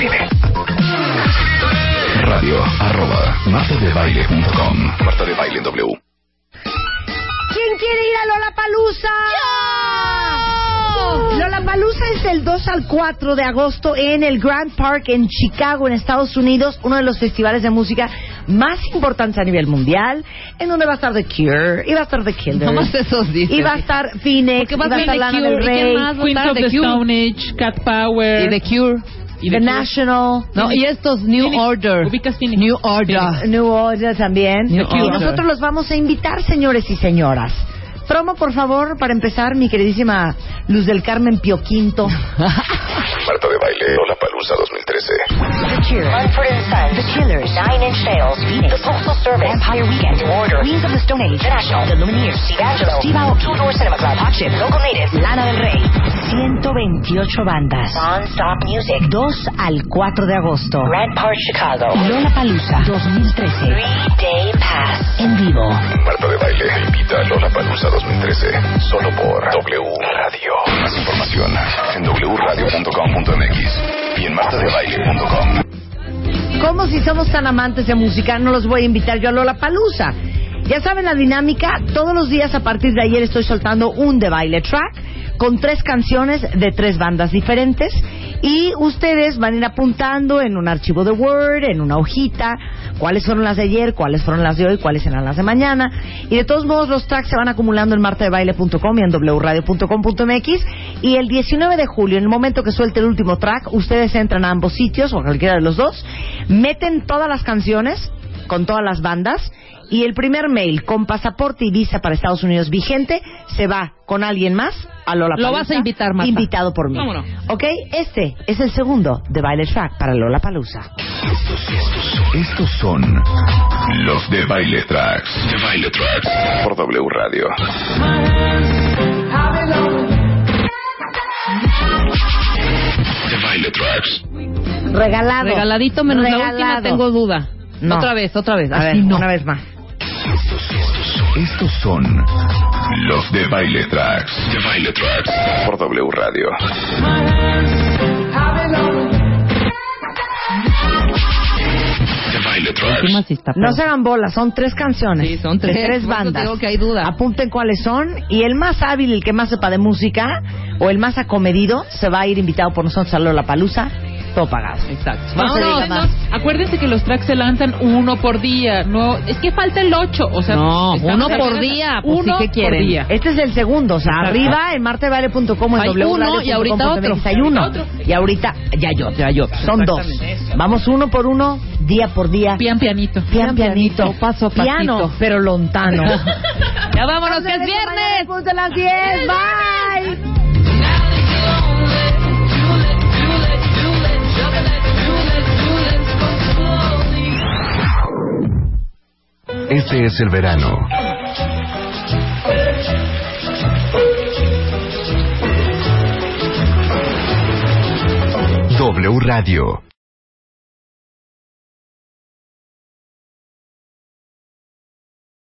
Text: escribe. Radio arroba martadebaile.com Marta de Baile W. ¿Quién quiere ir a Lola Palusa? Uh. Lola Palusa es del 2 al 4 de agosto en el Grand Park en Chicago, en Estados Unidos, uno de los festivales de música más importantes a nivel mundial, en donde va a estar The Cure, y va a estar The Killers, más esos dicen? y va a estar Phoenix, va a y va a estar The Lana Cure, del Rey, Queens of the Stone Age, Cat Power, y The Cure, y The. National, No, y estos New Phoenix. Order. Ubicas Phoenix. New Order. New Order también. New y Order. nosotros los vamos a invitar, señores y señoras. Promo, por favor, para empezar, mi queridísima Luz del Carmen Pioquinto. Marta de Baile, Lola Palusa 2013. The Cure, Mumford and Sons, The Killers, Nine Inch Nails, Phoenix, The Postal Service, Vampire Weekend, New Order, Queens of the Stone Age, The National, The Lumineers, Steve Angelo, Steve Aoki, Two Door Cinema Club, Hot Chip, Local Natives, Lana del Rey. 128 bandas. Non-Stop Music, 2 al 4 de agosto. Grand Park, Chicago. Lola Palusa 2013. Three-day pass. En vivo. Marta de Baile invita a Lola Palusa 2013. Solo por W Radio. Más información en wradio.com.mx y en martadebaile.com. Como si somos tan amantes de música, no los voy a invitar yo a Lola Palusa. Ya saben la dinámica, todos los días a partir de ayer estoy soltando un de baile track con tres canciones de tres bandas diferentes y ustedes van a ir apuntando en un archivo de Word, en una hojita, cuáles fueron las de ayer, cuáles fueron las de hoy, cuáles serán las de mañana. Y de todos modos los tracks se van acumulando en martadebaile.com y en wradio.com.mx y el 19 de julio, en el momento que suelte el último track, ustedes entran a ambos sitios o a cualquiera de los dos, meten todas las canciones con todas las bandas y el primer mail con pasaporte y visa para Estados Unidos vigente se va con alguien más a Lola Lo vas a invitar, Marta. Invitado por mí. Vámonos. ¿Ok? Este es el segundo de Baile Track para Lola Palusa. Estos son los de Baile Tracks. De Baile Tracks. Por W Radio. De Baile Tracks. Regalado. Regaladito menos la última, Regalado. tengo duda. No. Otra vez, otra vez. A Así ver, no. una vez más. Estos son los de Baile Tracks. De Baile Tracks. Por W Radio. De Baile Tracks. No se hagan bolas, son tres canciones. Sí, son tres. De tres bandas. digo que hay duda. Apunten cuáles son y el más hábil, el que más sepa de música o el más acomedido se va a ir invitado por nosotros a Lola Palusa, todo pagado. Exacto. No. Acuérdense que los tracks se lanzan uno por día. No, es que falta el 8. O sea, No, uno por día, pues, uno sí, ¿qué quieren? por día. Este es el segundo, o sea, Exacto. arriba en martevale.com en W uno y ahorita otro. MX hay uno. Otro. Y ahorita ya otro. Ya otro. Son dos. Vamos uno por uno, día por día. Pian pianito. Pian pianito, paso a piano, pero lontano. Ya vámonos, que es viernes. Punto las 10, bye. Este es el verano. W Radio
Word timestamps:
escribe. 0.00 0.28
Radio 2.22 2.62
arroba 2.80 3.36
martadebaile.com 3.46 4.76
Marta 5.04 5.24
de 5.24 5.34
Baile 5.34 5.60
W. 5.60 6.00
¿Quién 7.52 7.78
quiere 7.78 8.00
ir 8.08 8.16
a 8.22 8.26
Lola 8.26 8.54
Palusa? 8.54 9.08
Uh. 10.96 11.38
Lola 11.38 11.62
Palusa 11.64 12.04
es 12.14 12.22
del 12.22 12.44
2 12.44 12.68
al 12.68 12.86
4 12.86 13.34
de 13.34 13.42
agosto 13.42 13.96
en 13.96 14.22
el 14.22 14.38
Grand 14.38 14.74
Park 14.76 15.04
en 15.08 15.28
Chicago, 15.28 15.86
en 15.88 15.94
Estados 15.94 16.36
Unidos, 16.36 16.78
uno 16.82 16.96
de 16.96 17.02
los 17.02 17.18
festivales 17.18 17.62
de 17.62 17.70
música 17.70 18.08
más 18.46 18.78
importantes 18.94 19.38
a 19.38 19.44
nivel 19.44 19.66
mundial, 19.66 20.24
en 20.58 20.68
donde 20.68 20.86
va 20.86 20.92
a 20.92 20.94
estar 20.96 21.12
The 21.12 21.24
Cure, 21.24 21.84
y 21.86 21.94
va 21.94 22.00
a 22.00 22.02
estar 22.04 22.24
The 22.24 22.32
Killers, 22.32 22.72
más 22.72 22.94
esos 22.94 23.32
dicen? 23.32 23.58
y 23.58 23.62
va 23.62 23.74
a 23.74 23.78
estar 23.78 24.18
Phoenix, 24.20 24.72
va 24.78 24.84
a 24.84 24.86
y 24.86 24.90
va 24.90 24.96
a 24.96 25.00
estar 25.00 25.12
The 25.12 25.18
Lana 25.18 25.38
Cure, 25.38 25.50
del 25.50 25.64
Rey, 25.64 25.94
Queens 25.94 26.46
of 26.46 26.56
the 26.56 26.66
Stone 26.66 27.12
Age, 27.12 27.54
Cat 27.56 27.80
Power, 27.84 28.46
y 28.46 28.48
The 28.48 28.60
Cure, 28.60 29.02
y 29.40 29.50
The. 29.50 29.60
National, 29.60 30.44
No, 30.54 30.72
y 30.72 30.84
estos 30.84 31.22
New 31.22 31.44
Phoenix. 31.44 31.62
Order. 31.62 32.06
Ubicas 32.06 32.36
Phoenix. 32.38 32.60
New 32.60 32.76
Order. 32.82 33.48
New 33.48 33.66
Order 33.66 34.16
también. 34.16 34.66
New 34.66 34.86
y 34.90 35.00
Order. 35.00 35.20
nosotros 35.20 35.46
los 35.46 35.60
vamos 35.60 35.90
a 35.90 35.96
invitar, 35.96 36.42
señores 36.42 36.88
y 36.90 36.96
señoras. 36.96 37.52
Promo, 38.08 38.34
por 38.34 38.52
favor, 38.52 38.98
para 38.98 39.12
empezar, 39.12 39.54
mi 39.54 39.68
queridísima 39.68 40.34
Luz 40.66 40.84
del 40.84 41.00
Carmen 41.00 41.38
Pioquinto. 41.38 42.08
Marta 42.40 43.46
de 43.48 43.58
Baile, 43.62 43.86
Lola 43.94 44.16
Palusa 44.18 44.54
2013. 44.58 45.12
The 45.30 45.78
Cure, 45.86 46.10
Mumford 46.10 46.50
and 46.50 46.64
Sons, 46.66 46.92
The 46.98 47.06
Killers, 47.14 47.50
Nine 47.54 47.82
Inch 47.86 48.02
Nails, 48.02 48.38
Phoenix, 48.50 48.74
The 48.74 48.82
Postal 48.82 49.14
Service, 49.22 49.46
Vampire 49.46 49.84
Weekend, 49.86 50.18
New 50.18 50.32
Order, 50.32 50.58
Queens 50.66 50.82
of 50.84 50.90
the 50.90 50.98
Stone 51.06 51.22
Age, 51.22 51.38
The 51.38 51.50
National, 51.54 51.86
The 51.86 51.94
Lumineers, 52.02 52.34
Steve 52.50 52.58
Angelo, 52.58 52.98
Steve 52.98 53.14
Aoki, 53.14 53.44
Two 53.46 53.54
Door 53.54 53.72
Cinema 53.78 53.96
Club, 53.98 54.18
Hot 54.18 54.32
Chip, 54.34 54.50
Local 54.58 54.80
Natives, 54.82 55.12
Lana 55.14 55.46
del 55.46 55.58
Rey. 55.62 55.79
128 56.40 57.44
bandas. 57.44 57.92
Non-Stop 57.94 58.64
Music, 58.64 59.08
2 59.10 59.48
al 59.58 59.84
4 59.86 60.26
de 60.26 60.34
agosto. 60.34 60.80
Grand 60.88 61.14
Park, 61.14 61.36
Chicago. 61.36 61.92
Lola 62.08 62.30
Palusa 62.34 62.80
2013. 62.86 63.66
Three-day 63.66 64.52
pass. 64.56 65.20
En 65.20 65.36
vivo. 65.36 65.68
Marta 65.68 66.28
de 66.28 66.36
Baile 66.38 66.64
invita 66.86 67.20
a 67.20 67.24
Lola 67.28 67.50
Palusa 67.50 67.90
2013. 67.90 68.80
Solo 68.88 69.10
por 69.20 69.44
W 69.52 69.84
Radio. 70.16 70.52
Más 70.80 70.96
información 70.96 71.52
en 71.96 72.08
wradio.com.mx 72.08 73.58
y 74.16 74.24
en 74.24 74.34
martadebaile.com. 74.34 75.60
Como 76.62 76.86
si 76.86 77.00
somos 77.00 77.30
tan 77.30 77.46
amantes 77.46 77.86
de 77.86 77.94
música, 77.94 78.38
no 78.38 78.50
los 78.50 78.66
voy 78.66 78.80
a 78.82 78.84
invitar 78.86 79.20
yo 79.20 79.28
a 79.28 79.32
Lola 79.32 79.58
Palusa. 79.58 80.14
Ya 80.64 80.80
saben 80.80 81.04
la 81.04 81.14
dinámica, 81.14 81.80
todos 81.92 82.14
los 82.14 82.30
días 82.30 82.54
a 82.54 82.60
partir 82.60 82.94
de 82.94 83.02
ayer 83.02 83.24
estoy 83.24 83.42
soltando 83.42 83.90
un 83.90 84.18
de 84.18 84.30
baile 84.30 84.62
track 84.62 85.10
con 85.40 85.58
tres 85.58 85.82
canciones 85.82 86.42
de 86.42 86.70
tres 86.70 86.98
bandas 86.98 87.30
diferentes 87.30 87.94
y 88.42 88.74
ustedes 88.78 89.38
van 89.38 89.54
a 89.54 89.56
ir 89.56 89.64
apuntando 89.64 90.42
en 90.42 90.58
un 90.58 90.68
archivo 90.68 91.02
de 91.02 91.12
Word, 91.12 91.64
en 91.64 91.80
una 91.80 91.96
hojita, 91.96 92.58
cuáles 92.98 93.24
fueron 93.24 93.42
las 93.42 93.56
de 93.56 93.62
ayer, 93.62 93.94
cuáles 93.94 94.22
fueron 94.22 94.44
las 94.44 94.58
de 94.58 94.66
hoy, 94.66 94.76
cuáles 94.76 95.02
serán 95.02 95.24
las 95.24 95.38
de 95.38 95.42
mañana. 95.42 95.90
Y 96.28 96.36
de 96.36 96.44
todos 96.44 96.66
modos 96.66 96.90
los 96.90 97.06
tracks 97.06 97.30
se 97.30 97.36
van 97.36 97.48
acumulando 97.48 97.94
en 97.94 98.02
martadebaile.com 98.02 98.98
y 98.98 99.02
en 99.02 99.38
wradio.com.mx 99.38 100.66
y 101.00 101.16
el 101.16 101.26
19 101.26 101.76
de 101.78 101.86
julio, 101.86 102.18
en 102.18 102.24
el 102.24 102.28
momento 102.28 102.62
que 102.62 102.70
suelte 102.70 103.00
el 103.00 103.06
último 103.06 103.38
track, 103.38 103.72
ustedes 103.72 104.14
entran 104.14 104.44
a 104.44 104.50
ambos 104.50 104.74
sitios 104.74 105.14
o 105.14 105.20
a 105.20 105.22
cualquiera 105.22 105.54
de 105.54 105.62
los 105.62 105.78
dos, 105.78 106.04
meten 106.48 107.06
todas 107.06 107.30
las 107.30 107.42
canciones 107.44 108.12
con 108.50 108.66
todas 108.66 108.82
las 108.82 109.00
bandas 109.00 109.52
y 109.90 110.02
el 110.02 110.12
primer 110.12 110.48
mail 110.48 110.84
con 110.84 111.06
pasaporte 111.06 111.64
y 111.64 111.70
visa 111.70 112.00
para 112.00 112.16
Estados 112.16 112.42
Unidos 112.42 112.68
vigente 112.68 113.22
se 113.54 113.68
va 113.68 113.92
con 114.06 114.24
alguien 114.24 114.54
más 114.54 114.74
a 115.06 115.14
Lola 115.14 115.36
Lo 115.38 115.52
vas 115.52 115.70
a 115.70 115.76
invitar, 115.76 116.14
Marta. 116.14 116.28
Invitado 116.28 116.74
por 116.74 116.90
mí. 116.90 116.98
Vámonos. 116.98 117.24
¿Ok? 117.48 117.62
Este 117.92 118.34
es 118.48 118.58
el 118.58 118.72
segundo 118.72 119.22
de 119.28 119.40
Baile 119.40 119.66
Track 119.66 119.98
para 119.98 120.14
Lola 120.16 120.40
Palusa. 120.40 120.80
Estos 122.34 122.68
son 122.80 123.22
los 124.04 124.30
de 124.30 124.44
Baile 124.46 124.82
Tracks. 124.82 125.30
De 125.52 125.62
Baile 125.62 125.90
Tracks. 125.90 126.64
Por 126.64 126.74
W 126.74 127.08
Radio. 127.08 127.46
De 133.30 133.36
Baile 133.44 133.70
Tracks. 133.70 134.24
Regalado. 134.92 135.44
Regaladito 135.44 136.02
menos 136.02 136.24
la 136.24 136.30
última, 136.30 136.50
Regalado. 136.52 136.82
tengo 136.82 137.10
duda. 137.12 137.48
No. 137.80 137.96
Otra 137.96 138.14
vez, 138.14 138.34
otra 138.36 138.56
vez. 138.56 138.70
A 138.72 138.76
Así 138.76 138.86
ver, 138.86 138.96
no. 139.06 139.16
una 139.16 139.26
vez 139.26 139.44
más. 139.44 139.60
Estos 141.36 141.70
son 141.82 142.02
los 143.08 143.32
de 143.32 143.46
Baile 143.48 143.84
Tracks. 143.86 144.32
De 144.52 144.58
Baile 144.64 144.92
Tracks. 144.92 145.30
Por 145.66 145.78
W 145.78 146.08
Radio. 146.12 146.48
De 152.32 152.38
Baile 152.44 152.72
Tracks. 152.72 153.56
No 153.56 153.72
se 153.72 153.82
hagan 153.82 154.02
bolas, 154.02 154.32
son 154.34 154.52
tres 154.54 154.74
canciones. 154.74 155.26
Sí, 155.26 155.38
son 155.38 155.58
tres. 155.58 155.74
De 155.74 155.84
tres 155.86 156.06
bandas. 156.06 156.42
digo 156.44 156.58
que 156.58 156.66
hay 156.66 156.76
duda. 156.76 157.06
Apunten 157.06 157.50
cuáles 157.50 157.82
son 157.82 158.08
y 158.28 158.42
el 158.42 158.54
más 158.54 158.80
hábil, 158.82 159.12
el 159.12 159.24
que 159.24 159.32
más 159.32 159.48
sepa 159.48 159.70
de 159.70 159.78
música 159.78 160.42
o 160.78 160.90
el 160.90 160.98
más 160.98 161.18
acomedido 161.18 161.84
se 161.88 162.08
va 162.08 162.20
a 162.20 162.26
ir 162.26 162.38
invitado 162.38 162.70
por 162.72 162.84
nosotros 162.84 163.12
a 163.14 163.18
Lola 163.18 163.42
Palusa, 163.44 163.90
todo 164.30 164.46
pagado. 164.48 164.80
Exacto. 164.88 165.34
No. 165.36 166.08
Acuérdense 166.32 166.78
que 166.78 166.88
los 166.88 167.02
tracks 167.04 167.26
se 167.26 167.34
lanzan 167.34 167.74
uno 167.80 168.16
por 168.16 168.40
día. 168.40 168.82
No, 168.84 169.16
es 169.18 169.36
que 169.38 169.50
falta 169.52 169.80
el 169.80 169.92
8. 169.92 170.28
O 170.32 170.42
sea, 170.42 170.56
No, 170.56 170.92
uno 170.94 171.28
por 171.28 171.58
día, 171.60 172.00
pues, 172.02 172.20
uno 172.20 172.38
sí, 172.38 172.44
¿qué 172.46 172.50
quieren? 172.52 172.80
por 172.80 172.88
día. 172.88 173.06
Este 173.08 173.30
es 173.30 173.38
el 173.38 173.52
segundo, 173.52 173.96
o 173.96 174.00
sea, 174.00 174.12
Exacto. 174.12 174.30
arriba 174.30 174.72
en 174.74 174.82
martevale.com 174.82 175.76
en 175.76 175.84
W 175.86 176.04
uno 176.06 176.42
y 176.42 176.50
ahorita 176.50 176.90
otro. 176.92 177.16
MX 177.16 177.26
hay 177.26 177.36
uno. 177.40 177.64
Otro. 177.66 177.84
Y 178.06 178.12
ahorita 178.12 178.54
ya 178.78 178.90
otro. 179.06 179.30
Ya 179.30 179.44
otro. 179.44 179.58
Son 179.64 179.80
dos. 179.84 180.06
Vamos 180.56 180.86
uno 180.88 181.08
por 181.08 181.26
uno, 181.26 181.58
día 181.80 182.08
por 182.08 182.30
día. 182.30 182.56
Pian 182.56 182.78
pianito. 182.78 183.20
Pian 183.30 183.54
pianito, 183.54 184.14
paso 184.20 184.46
a 184.46 184.50
piano, 184.50 185.10
pero 185.18 185.40
lontano. 185.40 186.02
Ya 186.92 187.06
vámonos, 187.06 187.42
que 187.44 187.54
es 187.54 187.64
viernes. 187.64 188.26
Punto 188.26 188.50
las 188.52 188.70
10, 188.74 188.86
bye. 189.26 190.29
Este 199.80 200.04
es 200.04 200.20
el 200.20 200.28
verano. 200.28 200.76
W 208.78 209.20
Radio 209.20 209.89